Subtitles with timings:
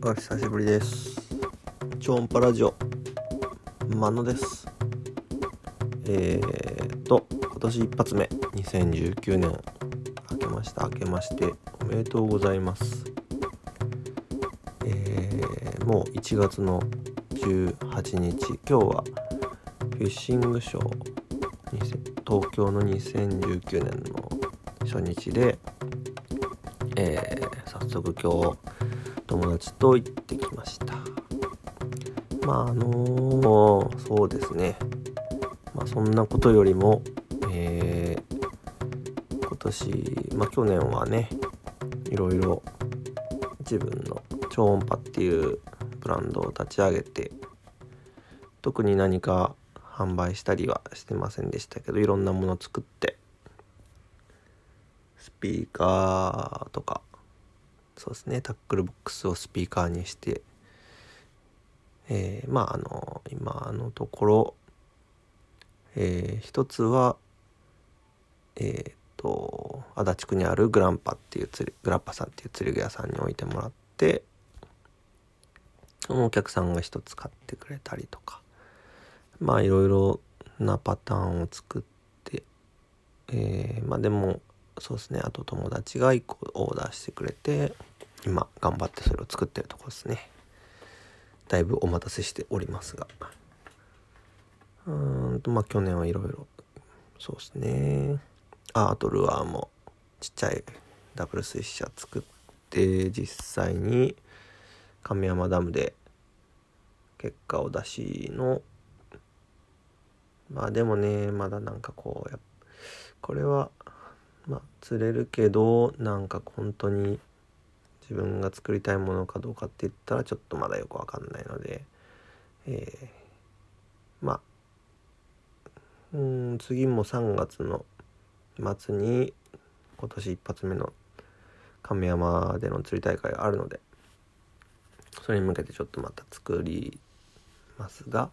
[0.00, 1.20] お久しぶりです。
[1.98, 2.74] 超音波ラジオ。
[3.88, 4.66] マノです。
[6.06, 8.24] えーと今年一発目。
[8.54, 9.58] 2019年。
[10.30, 11.52] 明けました明けまして
[11.82, 13.04] おめでとうございます。
[14.84, 16.80] えー、もう1月の
[17.30, 18.58] 18日。
[18.68, 19.04] 今日は
[19.80, 21.18] フィッシングショー。
[22.28, 24.28] 東京の2019年の
[24.86, 25.58] 初日で、
[26.96, 28.67] えー、早速今日
[29.28, 30.94] 友達と行ってきました。
[32.46, 34.76] まああのー、そうですね。
[35.74, 37.02] まあそんなことよりも、
[37.52, 41.28] えー、今年まあ去年はね
[42.10, 42.62] いろいろ
[43.60, 45.58] 自分の超音波っていう
[46.00, 47.30] ブランドを立ち上げて
[48.62, 53.18] 特に何か販売したりはしてませんでしたけどいろんなもの作って
[55.18, 57.02] スピーカーとか
[57.98, 58.40] そうですね。
[58.40, 60.40] タックルボックスをスピーカーにして、
[62.08, 64.54] えー、まああの今のところ、
[65.96, 67.16] えー、一つは
[68.56, 74.22] えっ、と足立区にあるグランパっていう釣りグラッパさんっていう釣り具屋さんに置いてもらって
[76.06, 78.40] そのお客さんが一つ買ってくれたりとか
[79.40, 80.20] まあいろいろ
[80.60, 82.44] なパターンを作って
[83.32, 84.40] えー、まあでも
[84.80, 85.20] そうですね。
[85.22, 87.74] あと友達が1個オーダーしてくれて
[88.26, 90.28] 今頑張ってそれを作ってるとこですね。
[91.48, 93.06] だいぶお待たせしておりますが。
[94.86, 94.90] う
[95.36, 96.46] んとまあ去年はいろいろ。
[97.18, 98.18] そうですね。
[98.74, 99.68] ああとルアーも
[100.20, 100.62] ちっちゃい
[101.14, 102.22] ダブルスイッシャー作っ
[102.70, 104.14] て実際に
[105.02, 105.94] 亀山ダムで
[107.18, 108.62] 結果を出しの。
[110.52, 112.38] まあでもねまだなんかこうや
[113.20, 113.70] これは
[114.46, 117.18] まあ釣れるけどなんか本当に
[118.10, 121.82] 自分が作りたいものかどうかって言ったらちょっとまだよくわかんないので、
[122.66, 124.40] えー、まあ
[126.14, 127.84] うん次も3月の
[128.78, 129.32] 末に
[129.98, 130.92] 今年一発目の
[131.82, 133.80] 亀山での釣り大会があるので
[135.22, 136.98] それに向けてちょっとまた作り
[137.78, 138.30] ますが、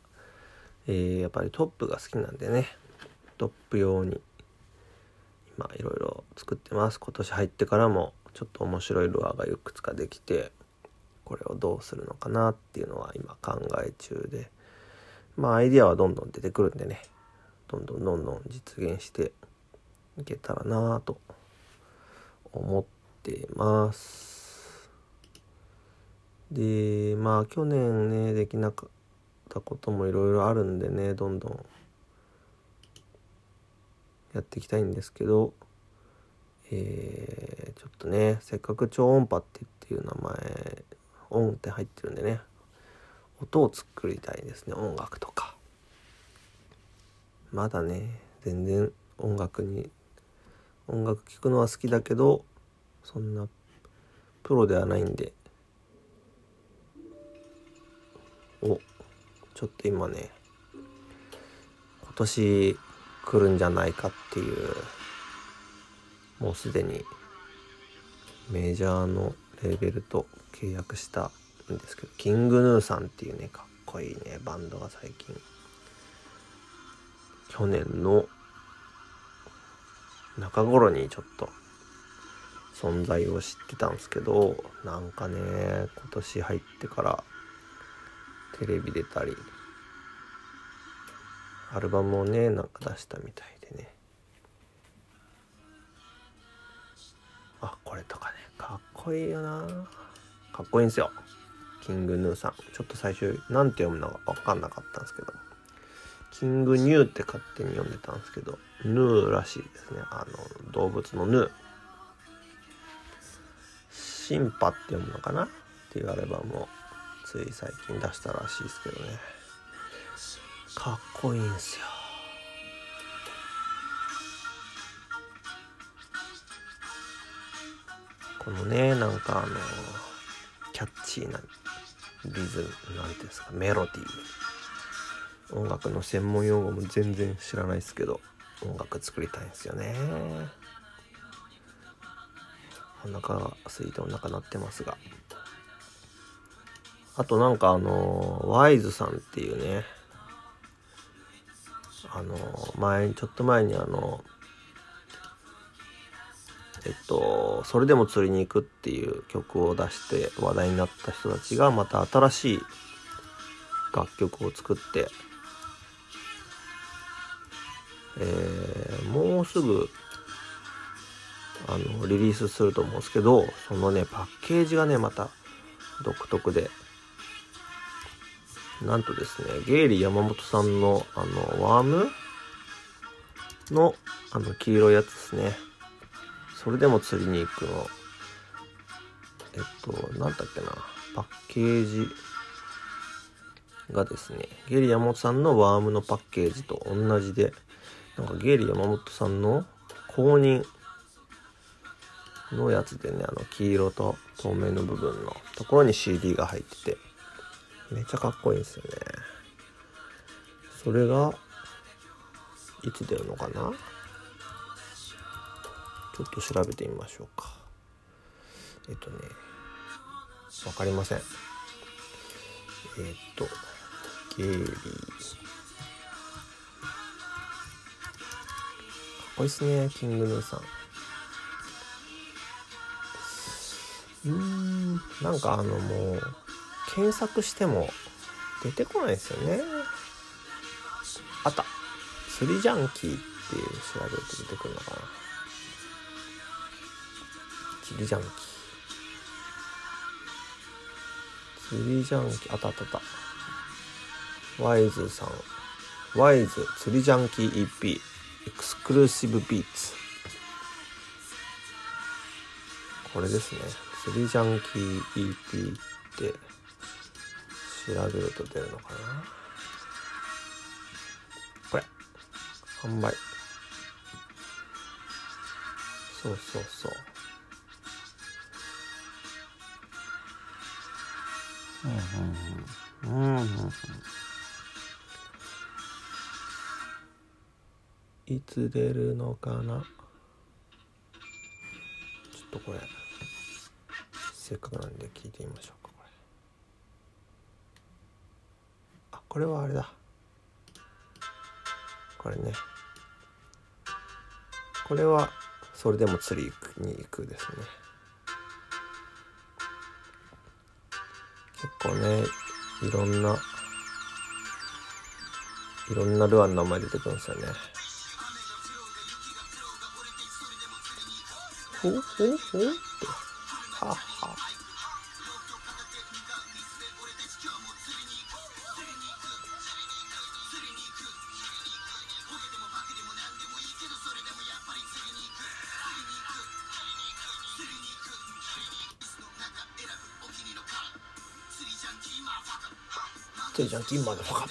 [0.88, 2.68] えー、やっぱりトップが好きなんでね
[3.38, 4.22] トップ用に
[5.58, 7.00] 今いろいろ作ってます。
[7.00, 10.52] 今年入ってからもちょっと面白いルアーがいくつかできて
[11.24, 14.52] これをどうするのかなっていうのは今考え中で。
[15.38, 17.02] まあアイディアはどんどん出てくるんでね。
[17.68, 19.32] どんどんどんどん実現して
[20.18, 21.18] いけたらなと
[22.54, 22.84] 思っ
[23.24, 24.90] ています。
[26.52, 28.90] でまあ去年ねできなかっ
[29.50, 31.66] たこともいろいろあるんでねどんどん
[34.34, 35.54] やっていきたいんですけど
[36.72, 40.84] えー、ちょっとねせっかく超音波ってっていう名前
[41.30, 42.40] 音って入ってるんでね
[43.42, 45.56] 音を作りたいですね音楽とか。
[47.52, 48.10] まだね
[48.44, 49.90] 全然音楽に
[50.88, 52.44] 音楽聴くのは好きだけど
[53.04, 53.48] そんな
[54.44, 55.34] プロではないんで。
[58.62, 58.80] お
[59.54, 60.32] ちょっと今ね
[60.74, 62.78] 今年
[63.26, 64.76] 来るんじゃないかっていう
[66.40, 67.04] もうすでに
[68.52, 71.32] メジャーのレーベルと契約した
[71.72, 75.36] んですけどキングヌーさんっていうねかっこいいねバンドが最近。
[77.50, 78.26] 去年の
[80.38, 81.48] 中頃にちょっと
[82.76, 87.24] 存在を知ってたんですけどなんかね今年入ってから
[88.60, 89.32] テレビ出たり
[91.74, 93.95] アルバムをねなんか出したみたいでね。
[97.66, 98.36] あこれとかね。
[98.58, 99.68] かっこいいよな。
[100.54, 101.12] かっこいいんですよ。
[101.82, 102.54] キングヌーさん。
[102.74, 105.34] ちょっと最初何て読むのか分かんなかったんですけど。
[106.32, 108.58] キングニューって勝手に読んでたんですけど。
[108.84, 110.02] ヌーらしいですね。
[110.12, 110.26] あ
[110.66, 111.52] の動物のヌー。
[113.92, 115.48] シンパって読むのかなっ
[115.92, 116.68] ていうアルバムを
[117.26, 119.20] つい最近出したらしいですけどね。
[120.76, 121.95] かっこいいんすよ。
[128.46, 129.56] このねなんかあの
[130.72, 131.40] キャッチーな
[132.26, 134.06] リズムなんていうんですかメロディー。
[135.52, 138.20] 音楽の専門用語も全然知らないですけど
[138.64, 139.96] 音楽作りたいんですよね。
[143.04, 144.98] お腹が空いてお腹鳴ってますが。
[147.18, 149.86] あとなんかあのワイズさんっていうね
[152.14, 152.36] あの
[152.78, 154.24] 前ちょっと前にあの
[156.86, 162.60] えっと、それでも釣りに行くっていう曲を出して話題になった人たちがまた新しい
[163.94, 165.08] 楽曲を作って、
[168.20, 169.90] えー、もうすぐ
[171.68, 175.30] あのリリースすると思うんですけどそのねパッケージがねまた
[176.04, 176.70] 独特で。
[178.82, 182.10] なんとですねゲイリー山本さんのあのワーム
[183.72, 183.96] の
[184.32, 185.56] あの黄色いやつですね。
[186.66, 187.88] それでも釣りに行くの。
[189.54, 190.68] えっと何だっけな。
[191.16, 192.10] パッケージ
[193.92, 197.54] がですねゲリー山本さんのワームのパッケージと同じで
[198.18, 199.64] なんかゲリー山本さんの
[200.16, 200.66] 公認
[202.52, 206.98] のやつでねあの黄色と透明の部分のところに CD が入ってて
[207.92, 208.90] めっちゃかっこいいんですよね。
[210.84, 211.32] それが
[212.84, 213.72] いつ出るのかな？
[216.16, 217.54] ちょっと調べてみましょうか。
[218.88, 219.18] えっとね
[220.66, 221.18] わかりません。
[221.18, 221.24] えっ
[223.36, 223.46] と
[224.38, 224.66] ゲイリー。
[224.66, 224.74] かっ
[229.36, 230.62] こいいっすねキングヌーさん。
[234.28, 236.22] うんなんかあのもう
[236.96, 237.90] 検索しても
[238.64, 239.60] 出てこないですよね。
[241.44, 241.66] あった。
[242.30, 243.20] 釣りジャンキーっ
[243.50, 244.98] ていう調べると出てくるのかな。
[247.86, 248.32] 釣りジャンキー。
[251.70, 252.54] 釣りジャンキー。
[252.54, 252.90] あったあったあっ
[254.58, 254.64] た。
[254.64, 255.30] ワイズさん。
[256.20, 258.00] ワイズ釣りジャンキー EP
[258.48, 259.94] エクスクルーシブビーツ。
[263.14, 263.62] これですね。
[264.04, 265.78] 釣りジャンキー EP っ
[266.18, 266.34] て
[267.86, 269.24] 調べると出るのかな。
[271.70, 271.84] これ。
[272.82, 273.14] 販売。
[276.24, 277.15] そうそうそう。
[283.04, 283.72] うんうんうんうん
[288.28, 289.86] いつ出るのかな
[292.34, 292.80] ちょっとこれ
[294.34, 296.12] せっかくなんで聞いてみましょうかこれ
[299.12, 299.92] あこれはあれだ
[302.18, 302.52] これね
[304.88, 305.30] これは
[305.76, 307.85] それでも釣りに行くですね
[311.66, 312.24] 結構ね
[312.84, 313.36] いろんな
[315.90, 317.48] いろんなルアーの名前出てくるんですよね。
[321.82, 322.66] ほほほって。
[323.80, 324.55] はは。
[343.76, 344.50] ジャンキーマーファカかっ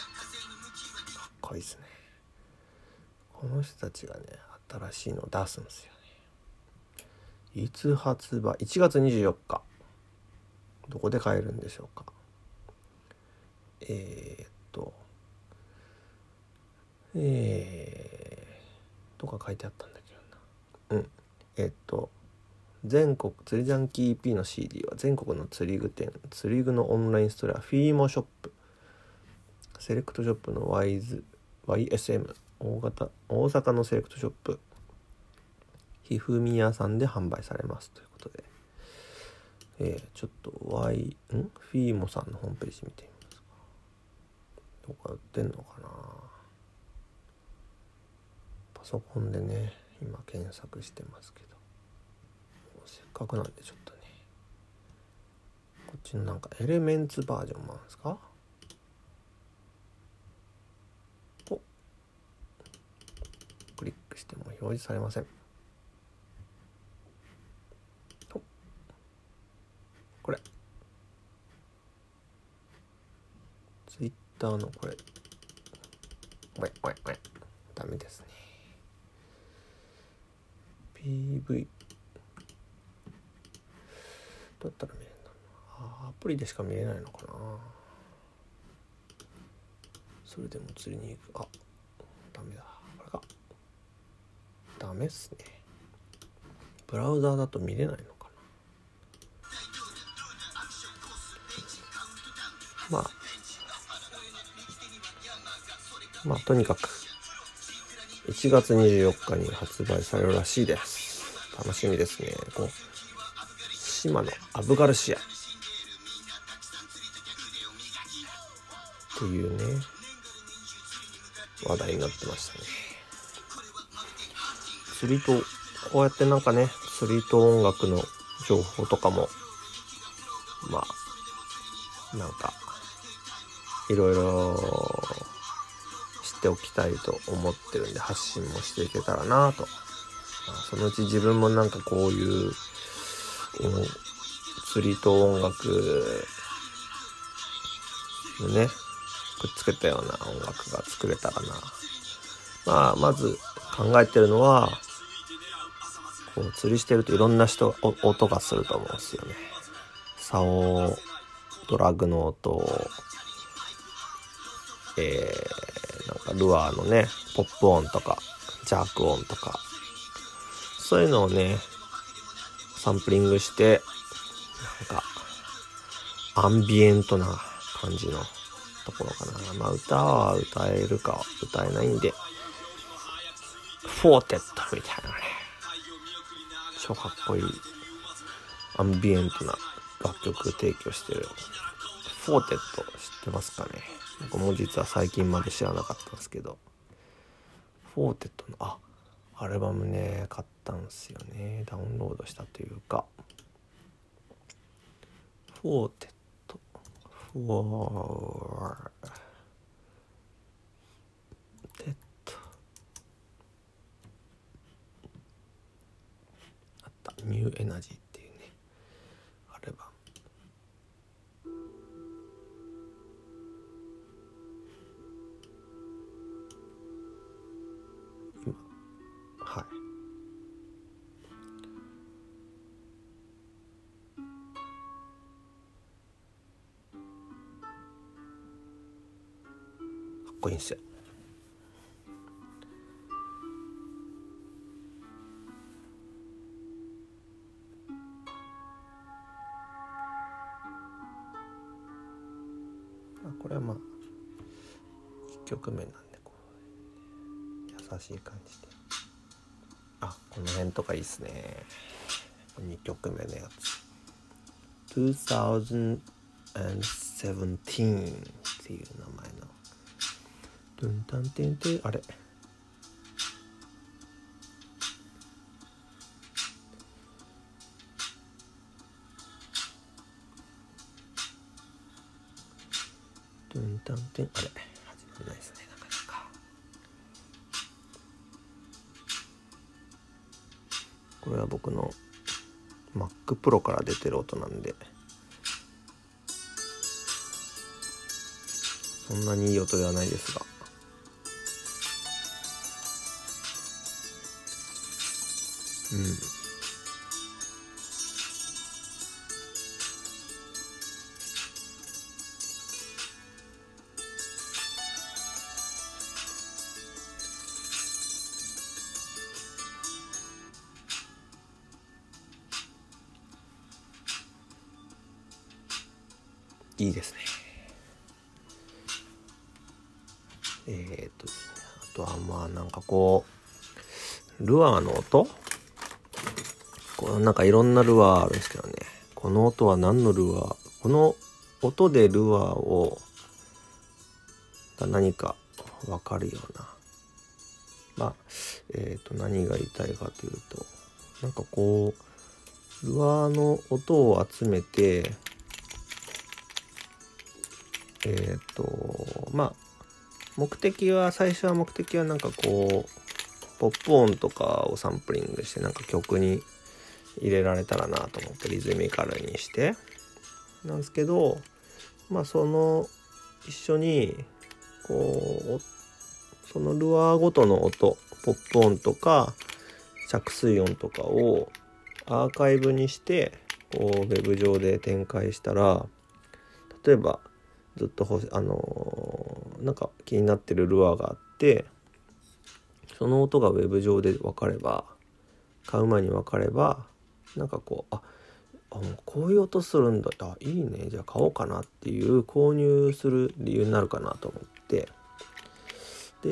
[1.40, 1.84] こいいですね
[3.32, 4.20] この人たちがね
[4.70, 5.92] 新しいのを出すんですよ
[7.56, 9.62] ねいつ発売 ?1 月24日。
[10.88, 12.04] どこで買えるんでしょうか。
[13.82, 14.92] えー、っと、
[17.14, 20.14] えー、とか書いてあったんだけ
[20.90, 21.02] どな。
[21.02, 21.08] うん。
[21.56, 22.10] えー、っと、
[22.84, 28.52] 全国釣りジャンキー EP の CD は全国の釣り具店、釣り具のオンラインストア、フィーモショップ、
[29.84, 31.22] セレクトショップのワイズ、
[31.66, 34.58] YSM、大型、大阪のセレクトショップ、
[36.04, 38.44] ひふみやさんで販売されますということで、
[39.80, 41.50] えー、ちょっと Y ん？
[41.58, 43.42] フィーモさんのホームページ見てみますか。
[44.88, 45.88] どこか売ってんのかな。
[48.72, 51.46] パソコンでね今検索してますけど。
[52.86, 53.98] せっかくなんでちょっとね。
[55.86, 58.16] こっちのなんかエレメンツバージョンもあるんですか
[61.50, 61.60] お
[63.76, 65.26] クリックしても表示されません。
[70.24, 70.38] これ。
[73.86, 74.96] ツイッターのこれ。
[76.58, 77.14] おいおいおい
[77.74, 78.26] ダメですね。
[80.94, 81.66] PV
[84.60, 85.30] どうやったら見れるんだ
[85.78, 87.32] ろうアプリでしか見れないのかな。
[90.24, 91.42] それでも釣りに行く。
[91.42, 91.48] あ
[92.32, 92.73] ダメだ。
[94.94, 95.38] メっすね。
[96.86, 98.28] ブラウザーだと見れないのか
[102.90, 102.98] な。
[102.98, 103.10] まあ。
[106.24, 106.88] まあとにかく。
[108.28, 111.24] 1月24日に発売されるらしいです。
[111.58, 112.32] 楽しみですね。
[112.54, 112.70] こう
[113.72, 115.18] 島のアブガルシア。
[115.18, 115.20] っ
[119.18, 119.82] ていうね。
[121.66, 122.83] 話題になってましたね。
[125.04, 125.32] 釣りと
[125.92, 126.68] こうやってなんかね
[126.98, 128.02] 釣りと音楽の
[128.48, 129.28] 情報とかも
[130.70, 130.82] ま
[132.14, 132.54] あなんか
[133.90, 134.56] いろいろ
[136.22, 139.66] 知っておきたいと思ってるんで発信もしていけたらなと、
[140.70, 142.52] そのうち自分もなんかこういう
[144.72, 146.16] 釣りと音楽
[148.40, 148.68] のね
[149.40, 151.48] くっつけたような音楽が作れたらな。
[152.64, 153.38] まあまず
[153.76, 154.70] 考えてるのは
[156.34, 159.34] こう釣りしてるといろんな人音がすると思うんですよね。
[160.16, 160.96] 竿
[161.68, 162.64] ドラグの音
[164.96, 168.18] えー、なんかルアーのねポップ音とか
[168.64, 169.58] ジャーク音とか
[170.78, 171.56] そういうのをね
[172.76, 173.80] サンプリングして
[174.90, 175.04] なんか
[176.36, 177.26] アンビエントな
[177.80, 178.18] 感じの
[178.84, 179.54] ところかな。
[179.58, 182.12] まあ歌は歌えるか歌えないんで
[183.86, 185.33] フォーテッドみたいなね。
[186.86, 187.42] 超かっこいい。
[188.76, 189.54] アンビエントな
[190.04, 191.26] 楽曲提供してる。
[192.26, 192.90] フォーテッド知っ
[193.24, 193.82] てますかね？
[194.30, 196.58] 僕も実は最近まで知らなかったんですけど。
[197.94, 198.76] フォーテッドのあ
[199.36, 201.64] アルバムね買ったんすよね。
[201.64, 203.06] ダウンロードしたというか。
[205.62, 206.10] フォーテッ
[206.46, 206.60] ド
[207.32, 208.90] フォー
[211.78, 211.94] テッ
[212.26, 212.32] ド
[216.82, 216.90] あ
[217.56, 218.50] エナジーっていうね
[219.48, 219.84] アルバ
[228.46, 228.54] ム
[229.40, 229.64] はい。
[240.26, 240.78] かっこいいんですよ。
[253.44, 253.76] これはまあ
[255.44, 256.32] 1曲目なんでこ
[257.68, 258.68] う優しい感じで。
[260.00, 261.62] あこの辺とかいいっすね。
[262.58, 264.96] 2曲目のやつ。
[264.98, 265.98] 2017っ
[268.64, 269.46] ていう名前の。
[270.78, 272.00] ドゥンタンテンテあれ？
[283.54, 285.64] トゥンタンテンあれ始まらないですね。
[285.70, 286.26] なかなか。
[291.20, 291.88] これは僕の
[292.96, 294.74] Mac Pro から出てる音なんで。
[299.06, 300.44] そんなにいい音ではないですが。
[305.92, 306.33] うん。
[326.84, 327.18] いいですね。
[330.66, 331.26] えー、っと
[331.92, 333.24] あとはまあなんかこ
[334.40, 335.26] うルアーの音？
[336.96, 338.74] こうなんかいろんなルアーあるんですけどね。
[339.14, 340.56] この音は何のルアー？
[340.82, 341.14] この
[341.62, 342.98] 音でルアーを
[344.80, 345.36] 何か
[345.86, 346.68] 分かるような。
[347.96, 348.14] まあ
[348.74, 350.66] えっ、と何が言いたいかというと
[351.22, 355.14] なんかこうルアーの音を集めて
[358.06, 359.52] えっ、ー、とまあ
[360.36, 366.42] 目的は最初は目的はなんかこうポップ音とかをサンプリングしてなんか曲に
[367.20, 369.74] 入れられたらなと思ってリズミカルにして。
[370.64, 371.38] なんですけど
[372.10, 372.86] まあその
[373.46, 374.16] 一緒に
[374.86, 379.34] こうそのルアーごとの音ポップ音とか
[380.08, 381.50] 着水音とかを
[382.06, 383.32] アーカイブにして
[383.74, 385.86] こうウェブ上で展開したら
[386.84, 387.20] 例えば
[387.76, 391.64] ずっとあのー、なんか気になってるルアーがあって
[392.98, 394.84] その音がウェブ上で分かれば
[395.66, 396.84] 買う前に分かれば
[397.36, 398.00] なんかこうあ
[398.70, 400.10] あこういう音するんだ。
[400.20, 400.88] あいいね。
[400.88, 404.88] じゃあ買おうかなっていう購入する理由になるかなと思って。
[406.22, 406.30] で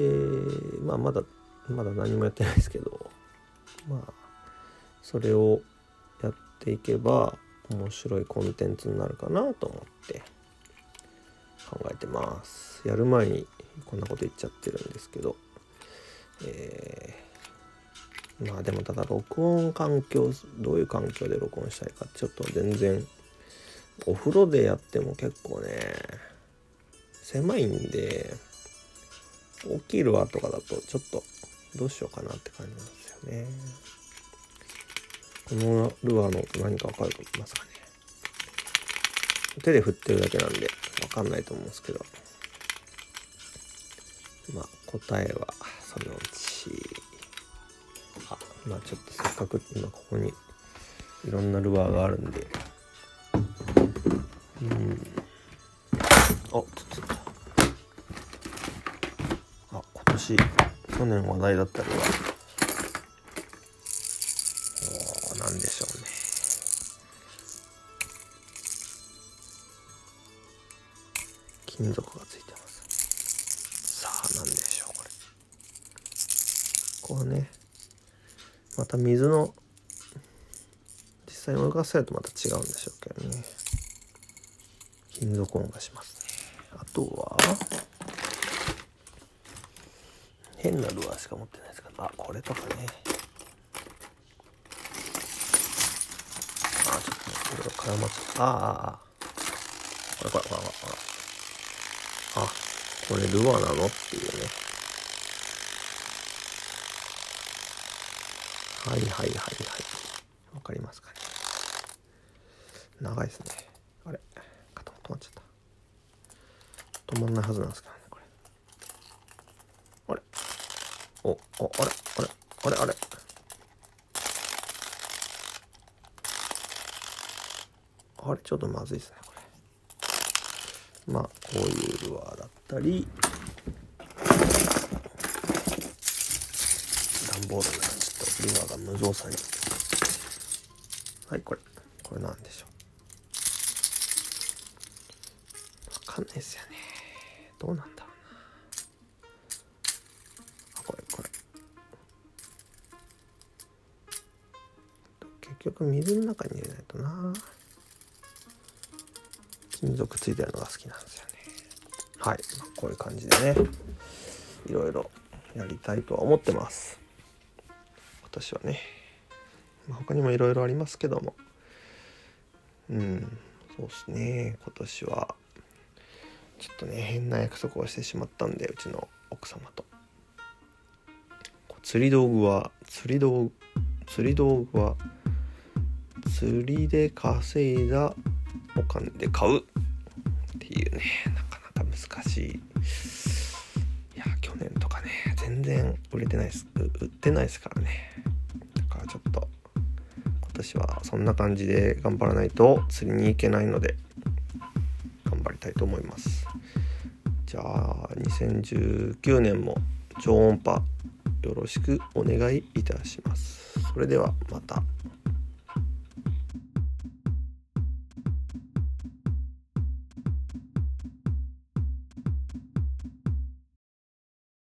[0.80, 1.22] まあまだ
[1.68, 3.10] まだ何もやってないですけど
[3.88, 4.12] まあ
[5.02, 5.60] それを
[6.22, 7.36] やっていけば
[7.70, 10.22] 面白いコンテンツになるかなと思って。
[11.70, 12.86] 考えてます。
[12.86, 13.46] やる前に
[13.86, 15.36] こんなこと言っちゃってるんですけど。
[16.44, 23.06] えー、まあでもただ録音環境どういう環境で録音したいかちょっと全然
[24.06, 25.68] お風呂でやっても結構ね
[27.22, 28.34] 狭いんで
[29.62, 31.22] 起きるわとかだとちょっと
[31.76, 33.46] どうしようかなって感じなんですよね。
[35.48, 37.70] このルアーの何かわかるますかね。
[39.62, 40.81] 手で振ってるだけなんで。
[41.00, 42.04] わかんないと思うんですけど。
[44.54, 46.70] まあ答えはそのうち。
[48.30, 50.28] あまあちょっとせっかく今ここに
[51.26, 52.46] いろんなルアーがあるんで。
[54.62, 55.06] うん。
[55.94, 55.98] あ
[56.50, 57.02] ちょっと。
[59.72, 62.31] あ今年去年話題だったルアー。
[78.92, 79.54] た水の
[81.26, 83.42] 実際に泳がせるとまた違うんでしょうけどね。
[85.10, 86.76] 金属音がしますね。
[86.76, 87.38] あとは
[90.58, 91.90] 変なルアーしか持ってないですか。
[91.96, 92.86] あこれとかね。
[96.86, 97.16] あちょっ
[97.48, 98.98] といろいろ絡まっちゃったああああ
[100.18, 100.92] これこれこれこれ。
[102.34, 102.46] あ
[103.08, 103.86] これルアーなの？
[103.86, 104.51] っていうね。
[108.84, 109.34] はいはいはいはい。
[110.54, 111.14] わかりますかね。
[113.00, 113.46] 長いですね。
[114.04, 114.20] あれ
[114.74, 115.42] 肩も止まっちゃっ
[117.06, 117.14] た。
[117.14, 118.24] 止まんないはずなんですけどねこれ。
[120.08, 120.22] あれ。
[121.24, 122.28] おおあれあれ
[122.64, 122.96] あれあれ。
[128.24, 129.32] あれちょっとまずいですねこ
[131.06, 131.14] れ。
[131.14, 133.06] まあこういうルアーだったり。
[137.30, 138.01] 段ボールならちょ
[138.32, 139.36] っとルアーが無造作に。
[141.28, 141.60] はいこれ。
[142.02, 142.68] これなんでしょう。
[145.94, 146.76] わかんないですよね。
[147.58, 148.12] どうなんだろうな。
[150.78, 151.30] あこれこれ。
[155.40, 157.32] 結局水の中に入れないとな。
[159.70, 161.32] 金属ついてるのが好きなんですよね。
[162.18, 163.56] はい、まあ、こういう感じでね
[164.66, 165.10] いろいろ
[165.56, 167.01] やりたいとは思ってます。
[168.32, 168.80] 私はね、
[169.86, 171.34] まあ、他にもいろいろありますけども。
[172.90, 173.38] うん
[173.76, 174.56] そうですね。
[174.64, 175.34] 今年は
[176.58, 179.84] ちょっとね変な約束をしてしまったんでうちの奥様と。
[181.82, 183.52] 釣り道具は釣り道具
[184.06, 184.96] 釣り道具は
[186.38, 188.14] 釣りで稼いだ
[188.76, 189.60] お金で買う。
[189.60, 189.62] っ
[190.58, 192.50] ていうねなかなか難しい。
[194.16, 196.66] いや去年とかね全然売れてないです。
[196.74, 198.11] 売ってないですからね。
[200.62, 203.96] 私はそんな感じで頑張らないと釣りに行けないので
[205.24, 206.46] 頑張りたいと思います
[207.46, 209.76] じゃあ2019年も
[210.20, 210.80] 超音波
[211.42, 214.82] よろしくお願いいたしますそれではまた。